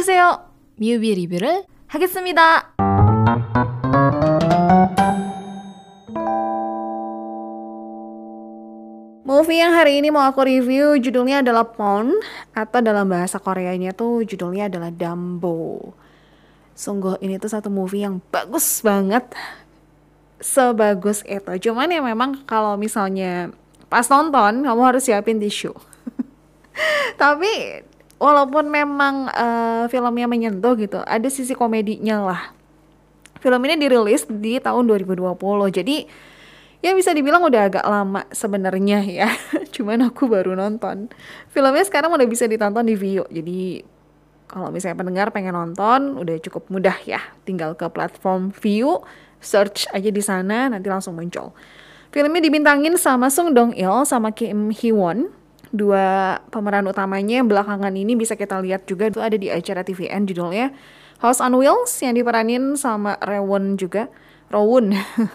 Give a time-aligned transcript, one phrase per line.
[0.00, 0.40] 안녕하세요.
[0.80, 2.72] 뮤비 리뷰를 하겠습니다.
[9.28, 12.16] Movie yang hari ini mau aku review judulnya adalah Pon
[12.56, 15.92] atau dalam bahasa Koreanya tuh judulnya adalah Dumbo.
[16.72, 19.28] Sungguh ini tuh satu movie yang bagus banget.
[20.40, 21.68] Sebagus itu.
[21.68, 23.52] Cuman ya memang kalau misalnya
[23.92, 25.76] pas nonton kamu harus siapin tisu.
[27.20, 27.84] Tapi
[28.21, 32.41] walaupun memang uh, filmnya menyentuh gitu, ada sisi komedinya lah.
[33.41, 35.41] Film ini dirilis di tahun 2020.
[35.73, 36.05] Jadi
[36.81, 39.29] ya bisa dibilang udah agak lama sebenarnya ya
[39.77, 41.13] cuman aku baru nonton
[41.53, 43.85] filmnya sekarang udah bisa ditonton di Vio jadi
[44.49, 49.05] kalau misalnya pendengar pengen nonton udah cukup mudah ya tinggal ke platform Vio
[49.37, 51.53] search aja di sana nanti langsung muncul
[52.09, 55.29] filmnya dibintangin sama Sung Dong Il sama Kim Hee Won
[55.71, 59.07] dua pemeran utamanya belakangan ini bisa kita lihat juga.
[59.07, 60.75] Itu ada di acara TVN judulnya
[61.23, 64.11] House on Wheels yang diperanin sama Rewon juga.
[64.51, 64.91] Rowun.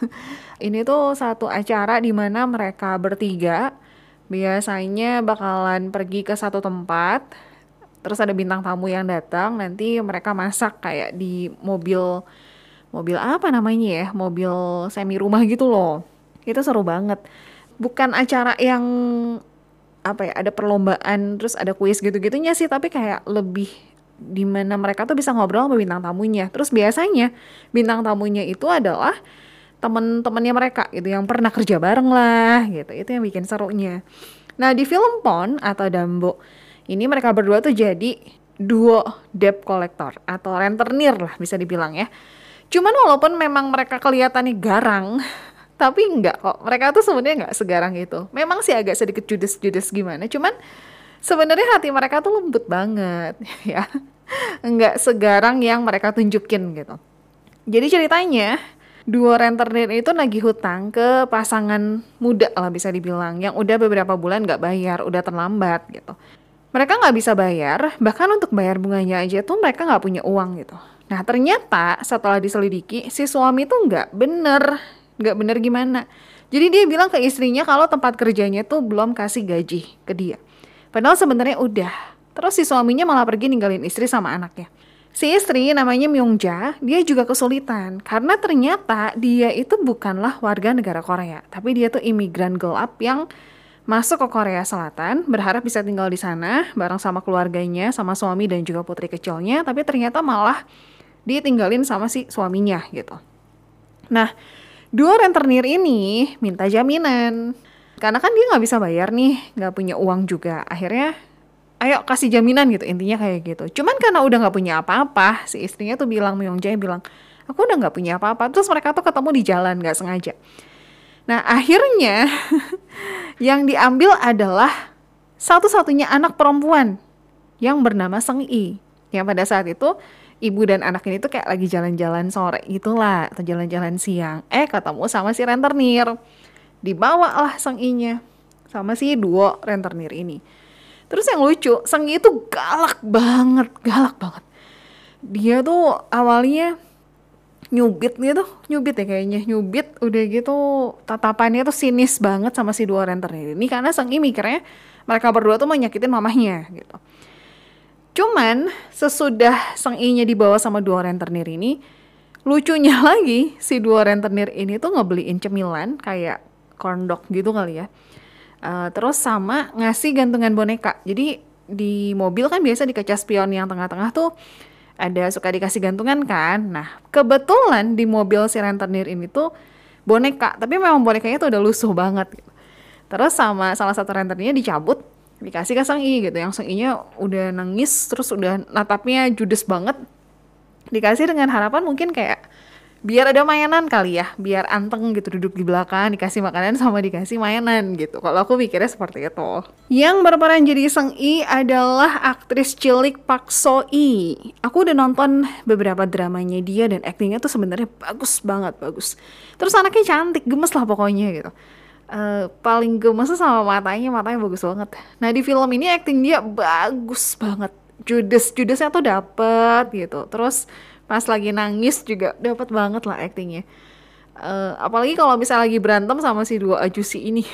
[0.67, 3.73] Ini tuh satu acara di mana mereka bertiga
[4.29, 7.23] biasanya bakalan pergi ke satu tempat
[8.03, 12.23] terus ada bintang tamu yang datang nanti mereka masak kayak di mobil
[12.91, 14.53] mobil apa namanya ya mobil
[14.93, 16.05] semi rumah gitu loh.
[16.45, 17.19] Itu seru banget.
[17.81, 18.85] Bukan acara yang
[20.07, 23.67] apa ya ada perlombaan terus ada kuis gitu-gitunya sih tapi kayak lebih
[24.17, 26.49] di mana mereka tuh bisa ngobrol sama bintang tamunya.
[26.49, 27.37] Terus biasanya
[27.71, 29.13] bintang tamunya itu adalah
[29.77, 32.93] temen-temennya mereka gitu yang pernah kerja bareng lah gitu.
[32.97, 34.01] Itu yang bikin serunya.
[34.57, 36.41] Nah di film Pon atau Dambo
[36.89, 38.17] ini mereka berdua tuh jadi
[38.57, 39.05] duo
[39.37, 42.09] debt collector atau rentenir lah bisa dibilang ya.
[42.73, 45.21] Cuman walaupun memang mereka kelihatannya garang
[45.77, 46.59] tapi enggak kok.
[46.65, 48.29] Mereka tuh sebenarnya enggak segarang itu.
[48.33, 50.53] Memang sih agak sedikit judes-judes gimana cuman
[51.21, 53.37] sebenarnya hati mereka tuh lembut banget
[53.77, 53.85] ya.
[54.65, 56.97] Enggak segarang yang mereka tunjukin gitu.
[57.67, 58.59] Jadi ceritanya
[59.07, 64.43] dua rentenir itu nagih hutang ke pasangan muda lah bisa dibilang yang udah beberapa bulan
[64.43, 66.19] nggak bayar, udah terlambat gitu.
[66.75, 70.77] Mereka nggak bisa bayar, bahkan untuk bayar bunganya aja tuh mereka nggak punya uang gitu.
[71.07, 74.83] Nah ternyata setelah diselidiki si suami tuh nggak bener,
[75.21, 76.01] nggak bener gimana.
[76.49, 80.39] Jadi dia bilang ke istrinya kalau tempat kerjanya tuh belum kasih gaji ke dia.
[80.95, 81.95] Padahal sebenarnya udah.
[82.37, 84.69] Terus si suaminya malah pergi ninggalin istri sama anaknya.
[85.17, 91.41] Si istri namanya Myungja, dia juga kesulitan karena ternyata dia itu bukanlah warga negara Korea,
[91.49, 93.25] tapi dia tuh imigran gelap yang
[93.89, 98.61] masuk ke Korea Selatan, berharap bisa tinggal di sana bareng sama keluarganya, sama suami dan
[98.69, 100.69] juga putri kecilnya, tapi ternyata malah
[101.25, 103.17] ditinggalin sama si suaminya gitu.
[104.13, 104.37] Nah,
[104.91, 107.55] dua rentenir ini minta jaminan.
[107.97, 110.63] Karena kan dia nggak bisa bayar nih, nggak punya uang juga.
[110.69, 111.17] Akhirnya
[111.81, 115.93] ayo kasih jaminan gitu intinya kayak gitu cuman karena udah nggak punya apa-apa si istrinya
[116.01, 117.05] tuh bilang Myung Jae bilang
[117.45, 120.33] aku udah nggak punya apa-apa terus mereka tuh ketemu di jalan nggak sengaja
[121.29, 122.33] nah akhirnya
[123.47, 124.73] yang diambil adalah
[125.37, 126.97] satu-satunya anak perempuan
[127.61, 128.81] yang bernama Seng I
[129.13, 130.01] yang pada saat itu
[130.43, 135.09] ibu dan anak ini tuh kayak lagi jalan-jalan sore gitulah atau jalan-jalan siang eh ketemu
[135.09, 136.17] sama si rentenir
[136.85, 138.21] dibawa lah Seng I-nya
[138.69, 140.39] sama si duo rentenir ini
[141.07, 144.45] Terus yang lucu, Senggi itu galak banget, galak banget.
[145.23, 146.79] Dia tuh awalnya
[147.71, 150.55] nyubit gitu, nyubit ya kayaknya, nyubit udah gitu
[151.03, 154.63] tatapannya tuh sinis banget sama si dua rentenir ini karena Senggi mikirnya
[155.07, 156.97] mereka berdua tuh mau nyakitin mamahnya gitu.
[158.17, 161.77] Cuman sesudah Seng nya dibawa sama dua rentenir ini,
[162.49, 166.41] lucunya lagi si dua rentenir ini tuh ngebeliin cemilan kayak
[166.81, 167.89] corn dog gitu kali ya
[168.57, 170.97] Uh, terus sama ngasih gantungan boneka.
[171.05, 171.39] Jadi
[171.69, 174.33] di mobil kan biasa di kaca spion yang tengah-tengah tuh
[174.97, 176.73] ada suka dikasih gantungan kan.
[176.73, 179.53] Nah, kebetulan di mobil si rentenir ini tuh
[180.09, 182.51] boneka, tapi memang bonekanya tuh udah lusuh banget gitu.
[183.07, 185.05] Terus sama salah satu rentenirnya dicabut,
[185.41, 186.37] dikasih ke Sang I gitu.
[186.37, 189.97] Yang Sang I-nya udah nangis, terus udah natapnya judes banget.
[190.89, 192.47] Dikasih dengan harapan mungkin kayak
[193.07, 197.39] biar ada mainan kali ya biar anteng gitu duduk di belakang dikasih makanan sama dikasih
[197.39, 198.19] mainan gitu.
[198.19, 199.51] Kalau aku pikirnya seperti itu.
[199.93, 206.03] Yang berperan jadi Seng I adalah aktris cilik Pak So I aku udah nonton beberapa
[206.09, 209.15] dramanya dia dan aktingnya tuh sebenarnya bagus banget bagus.
[209.55, 211.51] Terus anaknya cantik gemes lah pokoknya gitu
[212.07, 214.15] Uh, paling gemes sama matanya?
[214.15, 214.89] Matanya bagus banget.
[215.19, 217.75] Nah di film ini akting dia bagus banget.
[218.07, 220.27] Judes judesnya tuh dapet gitu.
[220.31, 220.71] Terus
[221.11, 223.67] pas lagi nangis juga dapat banget lah aktingnya
[224.41, 227.45] uh, apalagi kalau misalnya lagi berantem sama si dua ajusi ini.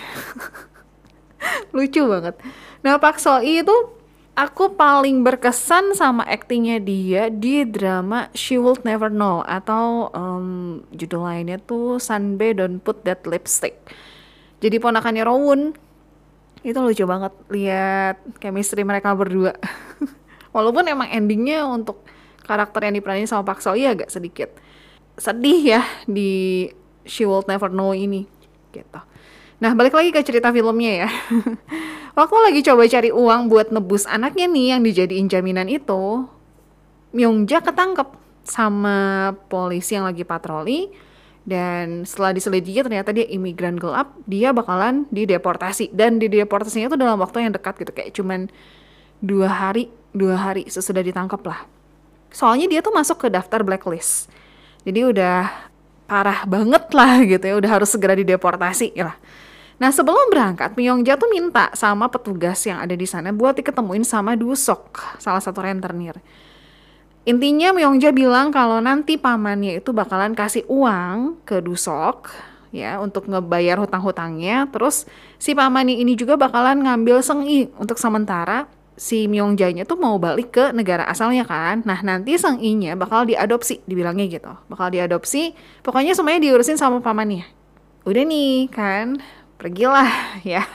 [1.74, 2.38] Lucu banget.
[2.82, 3.74] Nah Pak Soi itu
[4.38, 11.26] aku paling berkesan sama aktingnya dia di drama She Will Never Know atau um, judul
[11.26, 13.78] lainnya tuh Sunbae Don't Put That Lipstick.
[14.62, 15.74] Jadi ponakannya Rowoon
[16.62, 19.58] itu lucu banget lihat chemistry mereka berdua.
[20.54, 22.06] Walaupun emang endingnya untuk
[22.46, 24.54] karakter yang diperanin sama Pak Seo agak sedikit
[25.18, 26.70] sedih ya di
[27.02, 28.24] She Will Never Know ini
[28.70, 29.00] gitu.
[29.58, 31.10] Nah balik lagi ke cerita filmnya ya.
[32.18, 36.28] Waktu lagi coba cari uang buat nebus anaknya nih yang dijadiin jaminan itu,
[37.12, 38.08] Myungja ketangkep
[38.42, 40.90] sama polisi yang lagi patroli
[41.42, 47.50] dan setelah diselidiki ternyata dia imigran gelap, dia bakalan dideportasi dan dideportasinya itu dalam waktu
[47.50, 48.40] yang dekat gitu kayak cuman
[49.18, 51.66] dua hari dua hari sesudah ditangkap lah.
[52.30, 54.30] Soalnya dia tuh masuk ke daftar blacklist,
[54.86, 55.50] jadi udah
[56.06, 59.16] parah banget lah gitu ya, udah harus segera dideportasi lah.
[59.82, 64.38] Nah sebelum berangkat, Myongja tuh minta sama petugas yang ada di sana buat diketemuin sama
[64.38, 66.22] Dusok, salah satu rentenir.
[67.22, 72.34] Intinya Myongja bilang kalau nanti pamannya itu bakalan kasih uang ke Dusok
[72.74, 74.66] ya untuk ngebayar hutang-hutangnya.
[74.74, 75.06] Terus
[75.38, 78.66] si pamannya ini juga bakalan ngambil sengi untuk sementara
[78.98, 81.86] si Myongjanya tuh mau balik ke negara asalnya kan.
[81.86, 84.52] Nah nanti Seng nya bakal diadopsi, dibilangnya gitu.
[84.66, 85.54] Bakal diadopsi,
[85.86, 87.46] pokoknya semuanya diurusin sama pamannya.
[88.02, 89.22] Udah nih kan,
[89.62, 90.10] pergilah
[90.42, 90.66] ya.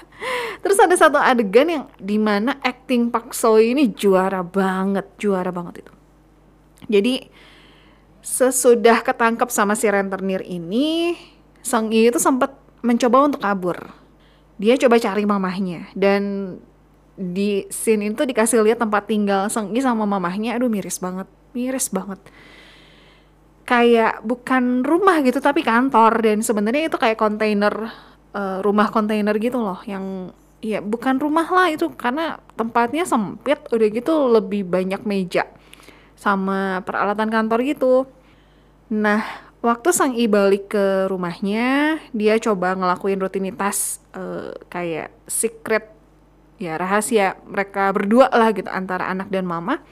[0.64, 5.86] Terus ada satu adegan yang di mana acting Pak Seo ini juara banget, juara banget
[5.86, 5.97] itu.
[6.88, 7.28] Jadi
[8.24, 11.16] sesudah ketangkep sama si rentenir ini,
[11.64, 13.78] Sang Yi itu sempat mencoba untuk kabur.
[14.58, 16.56] Dia coba cari mamahnya dan
[17.18, 21.88] di scene itu dikasih lihat tempat tinggal Sang Yi sama mamahnya, aduh miris banget, miris
[21.94, 22.20] banget
[23.68, 27.92] kayak bukan rumah gitu tapi kantor dan sebenarnya itu kayak kontainer
[28.32, 30.32] uh, rumah kontainer gitu loh yang
[30.64, 35.44] ya bukan rumah lah itu karena tempatnya sempit udah gitu lebih banyak meja
[36.18, 37.94] sama peralatan kantor gitu.
[38.90, 39.22] Nah,
[39.62, 45.94] waktu sang i balik ke rumahnya, dia coba ngelakuin rutinitas uh, kayak secret
[46.58, 49.86] ya rahasia mereka berdua lah gitu antara anak dan mama.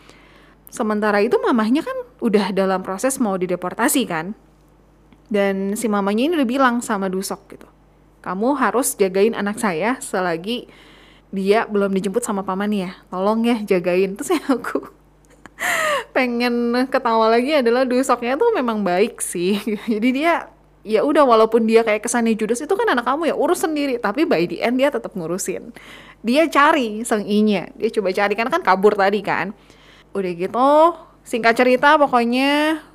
[0.74, 4.34] Sementara itu mamahnya kan udah dalam proses mau dideportasi kan.
[5.30, 7.70] Dan si mamanya ini udah bilang sama Dusok gitu
[8.26, 10.66] kamu harus jagain anak saya selagi
[11.30, 12.98] dia belum dijemput sama pamannya.
[13.14, 14.14] Tolong ya jagain.
[14.18, 14.90] Terus ya aku
[16.16, 19.60] pengen ketawa lagi adalah dusoknya tuh memang baik sih.
[19.94, 20.48] Jadi dia
[20.86, 24.22] ya udah walaupun dia kayak kesannya judes itu kan anak kamu ya urus sendiri tapi
[24.22, 25.74] by the end dia tetap ngurusin
[26.22, 29.50] dia cari sang inya dia coba cari karena kan kabur tadi kan
[30.14, 30.94] udah gitu
[31.26, 32.86] singkat cerita pokoknya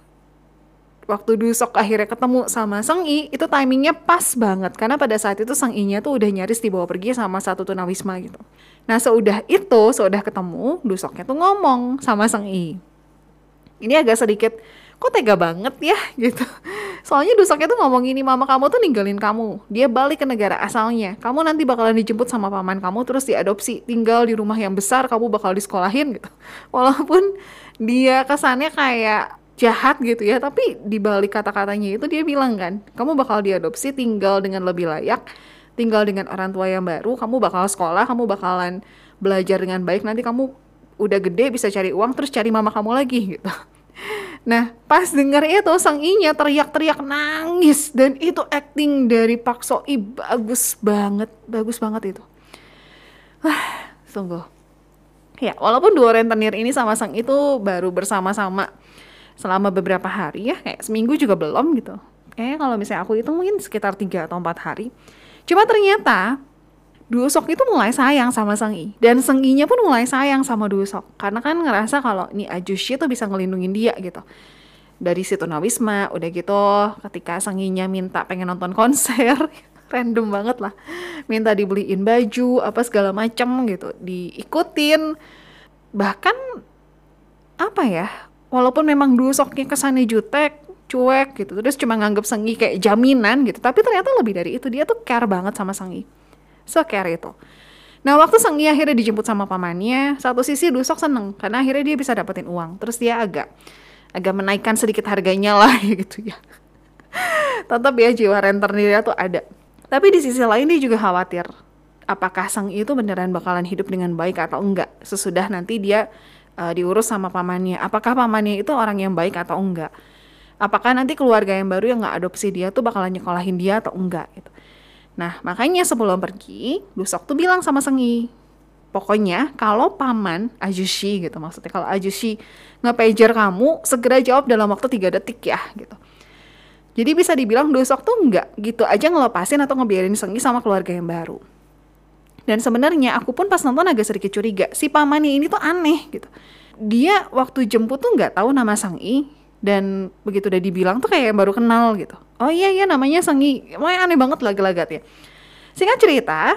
[1.11, 5.51] waktu Dusok akhirnya ketemu sama Sang I itu timingnya pas banget karena pada saat itu
[5.59, 8.39] Sang I-nya tuh udah nyaris dibawa pergi sama satu tunawisma gitu.
[8.87, 12.79] Nah seudah itu, seudah ketemu, Dusoknya tuh ngomong sama Sang I.
[13.81, 14.53] Ini agak sedikit
[15.01, 15.99] kok tega banget ya
[16.29, 16.45] gitu.
[17.01, 19.65] Soalnya Dusoknya tuh ngomong ini mama kamu tuh ninggalin kamu.
[19.73, 21.17] Dia balik ke negara asalnya.
[21.19, 23.81] Kamu nanti bakalan dijemput sama paman kamu terus diadopsi.
[23.89, 26.31] Tinggal di rumah yang besar kamu bakal disekolahin gitu.
[26.77, 27.41] Walaupun
[27.81, 33.13] dia kesannya kayak jahat gitu ya tapi di balik kata-katanya itu dia bilang kan kamu
[33.13, 35.21] bakal diadopsi tinggal dengan lebih layak
[35.77, 38.81] tinggal dengan orang tua yang baru kamu bakal sekolah kamu bakalan
[39.21, 40.49] belajar dengan baik nanti kamu
[40.97, 43.53] udah gede bisa cari uang terus cari mama kamu lagi gitu
[44.41, 50.81] Nah, pas denger itu sang inya teriak-teriak nangis dan itu acting dari Pak Soi bagus
[50.81, 52.23] banget, bagus banget itu.
[53.45, 54.43] Wah, sungguh.
[55.41, 58.69] Ya, walaupun dua rentenir ini sama sang itu baru bersama-sama
[59.41, 61.97] selama beberapa hari ya kayak seminggu juga belum gitu
[62.37, 64.93] kayaknya kalau misalnya aku itu mungkin sekitar tiga atau empat hari
[65.49, 66.37] cuma ternyata
[67.11, 71.59] Dusok itu mulai sayang sama Sengi dan Senginya pun mulai sayang sama Dusok karena kan
[71.59, 74.23] ngerasa kalau ini Ajushi tuh bisa ngelindungin dia gitu.
[75.03, 76.63] Dari situ Nawisma udah gitu
[77.03, 79.35] ketika Senginya minta pengen nonton konser
[79.93, 80.71] random banget lah.
[81.27, 83.91] Minta dibeliin baju apa segala macem gitu.
[83.99, 85.19] Diikutin.
[85.91, 86.37] Bahkan
[87.59, 88.07] apa ya
[88.55, 91.59] walaupun memang dulu soknya kesannya jutek cuek gitu.
[91.59, 93.59] Terus cuma nganggep Sengi kayak jaminan gitu.
[93.59, 96.20] Tapi ternyata lebih dari itu dia tuh care banget sama Sengi
[96.71, 97.35] so care itu
[98.01, 102.15] nah waktu Sengi akhirnya dijemput sama pamannya satu sisi Dusok seneng karena akhirnya dia bisa
[102.15, 103.51] dapetin uang terus dia agak
[104.15, 106.39] agak menaikkan sedikit harganya lah gitu ya
[107.69, 109.43] tetap ya jiwa rentenirnya tuh ada
[109.91, 111.45] tapi di sisi lain dia juga khawatir
[112.09, 116.09] apakah Sang itu beneran bakalan hidup dengan baik atau enggak sesudah nanti dia
[116.61, 117.79] uh, diurus sama pamannya.
[117.79, 119.89] Apakah pamannya itu orang yang baik atau enggak?
[120.61, 124.29] Apakah nanti keluarga yang baru yang nggak adopsi dia tuh bakalan nyekolahin dia atau enggak
[124.37, 124.51] gitu.
[125.19, 128.31] Nah makanya sebelum pergi, Dusok tuh bilang sama Sengi,
[128.91, 132.43] Pokoknya kalau paman Ajushi gitu maksudnya kalau Ajushi
[132.83, 135.95] nge-pager kamu segera jawab dalam waktu 3 detik ya gitu.
[136.99, 141.07] Jadi bisa dibilang Dosok tuh nggak gitu aja ngelepasin atau ngebiarin Sengi sama keluarga yang
[141.07, 141.39] baru.
[142.43, 146.27] Dan sebenarnya aku pun pas nonton agak sedikit curiga, si pamannya ini tuh aneh gitu.
[146.83, 149.23] Dia waktu jemput tuh nggak tahu nama Sang I
[149.63, 152.19] dan begitu udah dibilang tuh kayak baru kenal gitu.
[152.41, 155.05] Oh iya iya namanya Sang I, Wah, aneh banget lah gelagatnya.
[155.77, 156.57] Singkat cerita,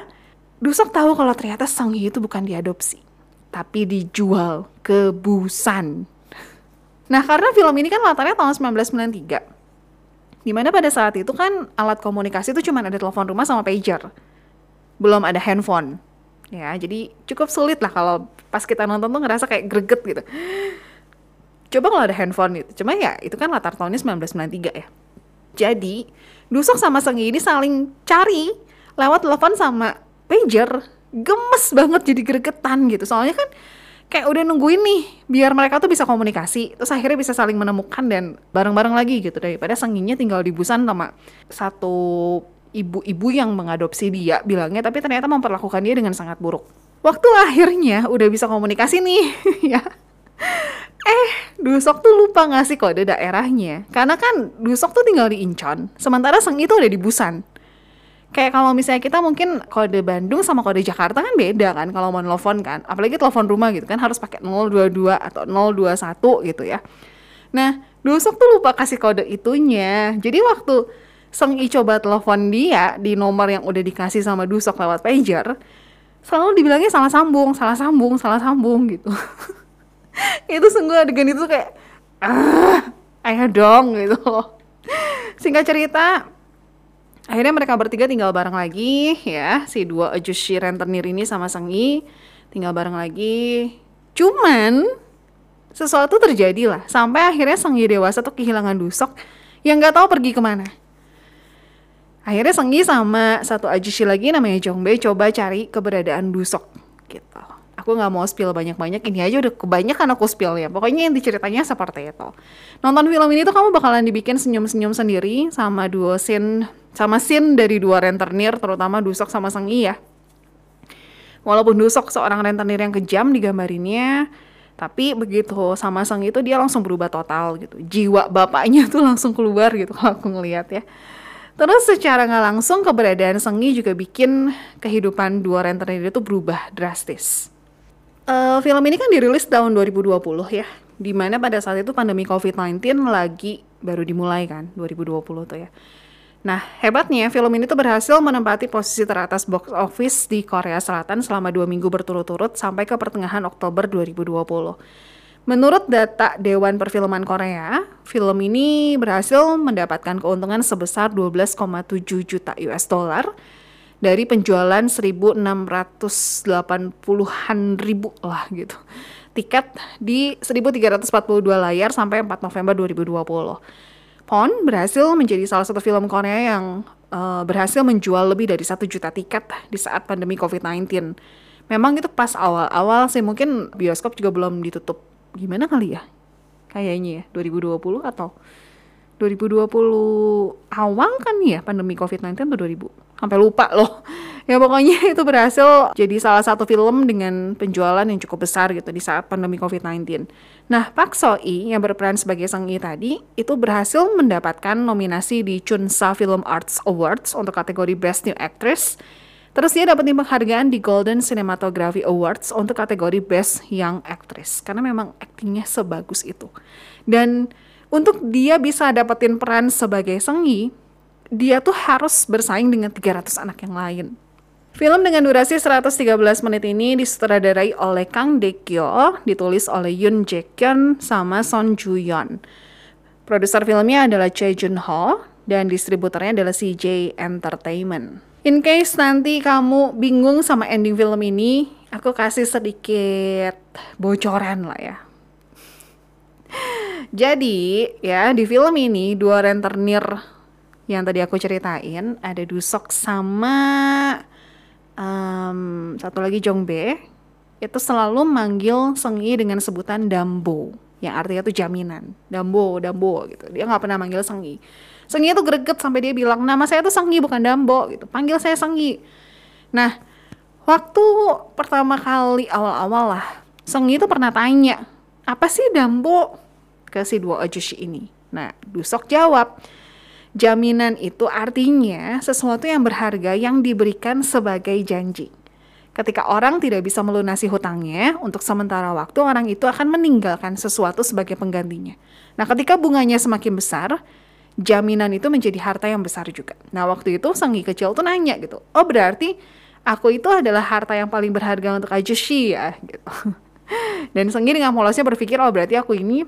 [0.64, 3.04] Dusok tahu kalau ternyata Sang Hee itu bukan diadopsi,
[3.52, 6.08] tapi dijual ke Busan.
[7.12, 9.44] Nah, karena film ini kan latarnya tahun 1993.
[10.48, 14.08] Di mana pada saat itu kan alat komunikasi itu cuma ada telepon rumah sama pager.
[15.04, 16.00] Belum ada handphone.
[16.48, 20.24] Ya, jadi cukup sulit lah kalau pas kita nonton tuh ngerasa kayak greget gitu.
[21.76, 22.84] Coba kalau ada handphone gitu.
[22.84, 24.88] Cuma ya itu kan latar tahunnya 1993 ya.
[25.54, 26.06] Jadi,
[26.54, 28.54] Dusok sama Sang ini saling cari
[28.94, 29.98] lewat telepon sama
[30.30, 30.86] pager.
[31.14, 33.06] Gemes banget jadi gregetan gitu.
[33.06, 33.50] Soalnya kan
[34.10, 36.78] kayak udah nungguin nih biar mereka tuh bisa komunikasi.
[36.78, 39.38] Terus akhirnya bisa saling menemukan dan bareng-bareng lagi gitu.
[39.42, 41.14] Daripada senginya tinggal di Busan sama
[41.50, 41.98] satu
[42.74, 46.66] ibu-ibu yang mengadopsi dia bilangnya tapi ternyata memperlakukan dia dengan sangat buruk.
[47.06, 49.24] Waktu akhirnya udah bisa komunikasi nih
[49.78, 49.82] ya
[51.04, 51.30] eh
[51.64, 53.88] Dusok tuh lupa ngasih kode daerahnya.
[53.92, 57.44] Karena kan Dusok tuh tinggal di Incheon sementara Seng itu ada di Busan.
[58.34, 62.24] Kayak kalau misalnya kita mungkin kode Bandung sama kode Jakarta kan beda kan kalau mau
[62.24, 62.82] nelfon kan.
[62.90, 66.82] Apalagi telepon rumah gitu kan harus pakai 022 atau 021 gitu ya.
[67.54, 70.18] Nah Dusuk tuh lupa kasih kode itunya.
[70.20, 70.76] Jadi waktu
[71.34, 75.58] Seng I coba telepon dia di nomor yang udah dikasih sama Dusok lewat pager
[76.24, 79.12] selalu dibilangnya salah sambung salah sambung salah sambung gitu
[80.56, 81.74] itu sungguh adegan itu kayak
[82.24, 82.94] ah
[83.26, 84.20] ayo dong gitu
[85.40, 86.34] singkat cerita
[87.28, 89.64] akhirnya mereka bertiga tinggal bareng lagi ya.
[89.68, 92.04] Si dua Ajushi rentenir ini sama Sengi
[92.52, 93.80] tinggal bareng lagi.
[94.14, 94.86] Cuman
[95.74, 99.18] sesuatu terjadi lah sampai akhirnya Sengi dewasa tuh kehilangan Dusok
[99.66, 100.68] yang nggak tahu pergi ke mana.
[102.24, 106.64] Akhirnya Sengi sama satu Ajushi lagi namanya Jongbe coba cari keberadaan Dusok
[107.12, 107.44] gitu
[107.84, 111.68] aku nggak mau spill banyak-banyak ini aja udah kebanyakan aku spill ya pokoknya yang diceritanya
[111.68, 112.32] seperti itu
[112.80, 117.82] nonton film ini tuh kamu bakalan dibikin senyum-senyum sendiri sama dua scene sama scene dari
[117.82, 119.98] dua rentenir terutama Dusok sama Sang ya.
[121.44, 124.32] Walaupun Dusok seorang rentenir yang kejam digambarinnya,
[124.78, 127.82] tapi begitu sama Sang itu dia langsung berubah total gitu.
[127.82, 130.86] Jiwa bapaknya tuh langsung keluar gitu kalau aku ngeliat ya.
[131.54, 134.50] Terus secara nggak langsung keberadaan Sengi juga bikin
[134.82, 137.53] kehidupan dua rentenir itu berubah drastis.
[138.24, 140.16] Uh, film ini kan dirilis tahun 2020
[140.56, 140.64] ya,
[140.96, 145.70] di mana pada saat itu pandemi COVID-19 lagi baru dimulai kan, 2020 tuh ya.
[146.44, 151.52] Nah, hebatnya film ini tuh berhasil menempati posisi teratas box office di Korea Selatan selama
[151.52, 154.24] dua minggu berturut-turut sampai ke pertengahan Oktober 2020.
[155.44, 161.60] Menurut data Dewan Perfilman Korea, film ini berhasil mendapatkan keuntungan sebesar 12,7
[162.24, 163.36] juta US dollar
[164.04, 168.76] dari penjualan 1.680-an ribu lah gitu.
[169.32, 171.08] Tiket di 1.342
[171.56, 174.28] layar sampai 4 November 2020.
[174.28, 176.84] Pon berhasil menjadi salah satu film Korea yang
[177.16, 181.16] uh, berhasil menjual lebih dari satu juta tiket di saat pandemi COVID-19.
[181.72, 185.00] Memang itu pas awal-awal sih mungkin bioskop juga belum ditutup.
[185.34, 186.04] Gimana kali ya?
[186.68, 188.36] Kayaknya ya 2020 atau
[189.22, 189.70] 2020
[190.76, 193.13] awal kan ya pandemi COVID-19 atau 2000?
[193.24, 194.04] Sampai lupa loh
[194.50, 199.00] ya pokoknya itu berhasil jadi salah satu film dengan penjualan yang cukup besar gitu di
[199.00, 200.28] saat pandemi COVID-19.
[200.68, 206.16] Nah, Pak Soi yang berperan sebagai Sang I tadi itu berhasil mendapatkan nominasi di Chunsa
[206.16, 209.00] Film Arts Awards untuk kategori Best New Actress.
[209.54, 215.14] Terus dia dapetin penghargaan di Golden Cinematography Awards untuk kategori Best Young Actress karena memang
[215.22, 216.50] aktingnya sebagus itu.
[217.06, 217.54] Dan
[217.94, 220.74] untuk dia bisa dapetin peran sebagai Sengi,
[221.34, 224.08] dia tuh harus bersaing dengan 300 anak yang lain.
[224.74, 231.46] Film dengan durasi 113 menit ini disutradarai oleh Kang Dekyo, ditulis oleh Yoon Jae-kyun sama
[231.46, 232.42] Son Joo-yeon.
[233.26, 238.26] Produser filmnya adalah Choi Jun-ho dan distributornya adalah CJ Entertainment.
[238.44, 243.56] In case nanti kamu bingung sama ending film ini, aku kasih sedikit
[243.96, 244.98] bocoran lah ya.
[247.14, 250.02] Jadi, ya di film ini dua rentenir
[250.88, 253.58] yang tadi aku ceritain ada Dusok sama
[255.00, 257.00] um, satu lagi Jongbe
[257.64, 262.16] itu selalu manggil Sengi dengan sebutan Dambo yang artinya itu jaminan.
[262.28, 263.48] Dambo Dambo gitu.
[263.52, 264.60] Dia nggak pernah manggil Sengi
[265.08, 268.04] Sengi itu greget sampai dia bilang nama saya tuh Sengi bukan Dambo gitu.
[268.08, 269.00] Panggil saya Sengi
[269.74, 269.98] nah
[270.64, 271.04] Waktu
[271.60, 273.26] pertama kali awal-awal lah,
[273.68, 274.88] Seng itu pernah tanya,
[275.28, 276.40] apa sih dambo?
[276.88, 278.06] ke si dua ajushi ini?
[278.30, 279.58] Nah, Dusok jawab,
[280.34, 285.30] jaminan itu artinya sesuatu yang berharga yang diberikan sebagai janji.
[285.94, 291.38] Ketika orang tidak bisa melunasi hutangnya, untuk sementara waktu orang itu akan meninggalkan sesuatu sebagai
[291.38, 291.94] penggantinya.
[292.34, 294.02] Nah, ketika bunganya semakin besar,
[294.58, 296.58] jaminan itu menjadi harta yang besar juga.
[296.74, 299.38] Nah, waktu itu Senggi kecil tuh nanya gitu, oh berarti
[299.86, 303.38] aku itu adalah harta yang paling berharga untuk Ajushi ya gitu.
[304.18, 306.26] Dan Senggi dengan polosnya berpikir oh berarti aku ini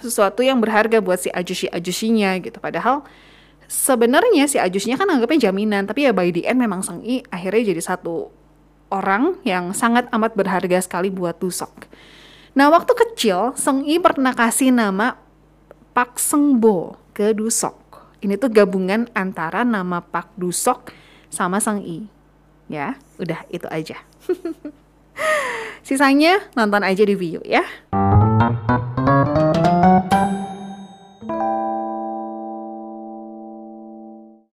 [0.00, 2.58] sesuatu yang berharga buat si Ajushi Ajushinya gitu.
[2.58, 3.04] Padahal
[3.70, 7.82] sebenarnya si Ajushinya kan anggapnya jaminan, tapi ya by the end memang Senggi akhirnya jadi
[7.84, 8.32] satu
[8.90, 11.86] orang yang sangat amat berharga sekali buat Dusok.
[12.58, 15.14] Nah waktu kecil Senggi pernah kasih nama
[15.94, 17.78] Pak Sengbo ke Dusok.
[18.20, 20.92] Ini tuh gabungan antara nama Pak Dusok
[21.32, 22.04] sama Sang I.
[22.68, 23.98] Ya, udah itu aja.
[25.86, 27.64] Sisanya nonton aja di video ya.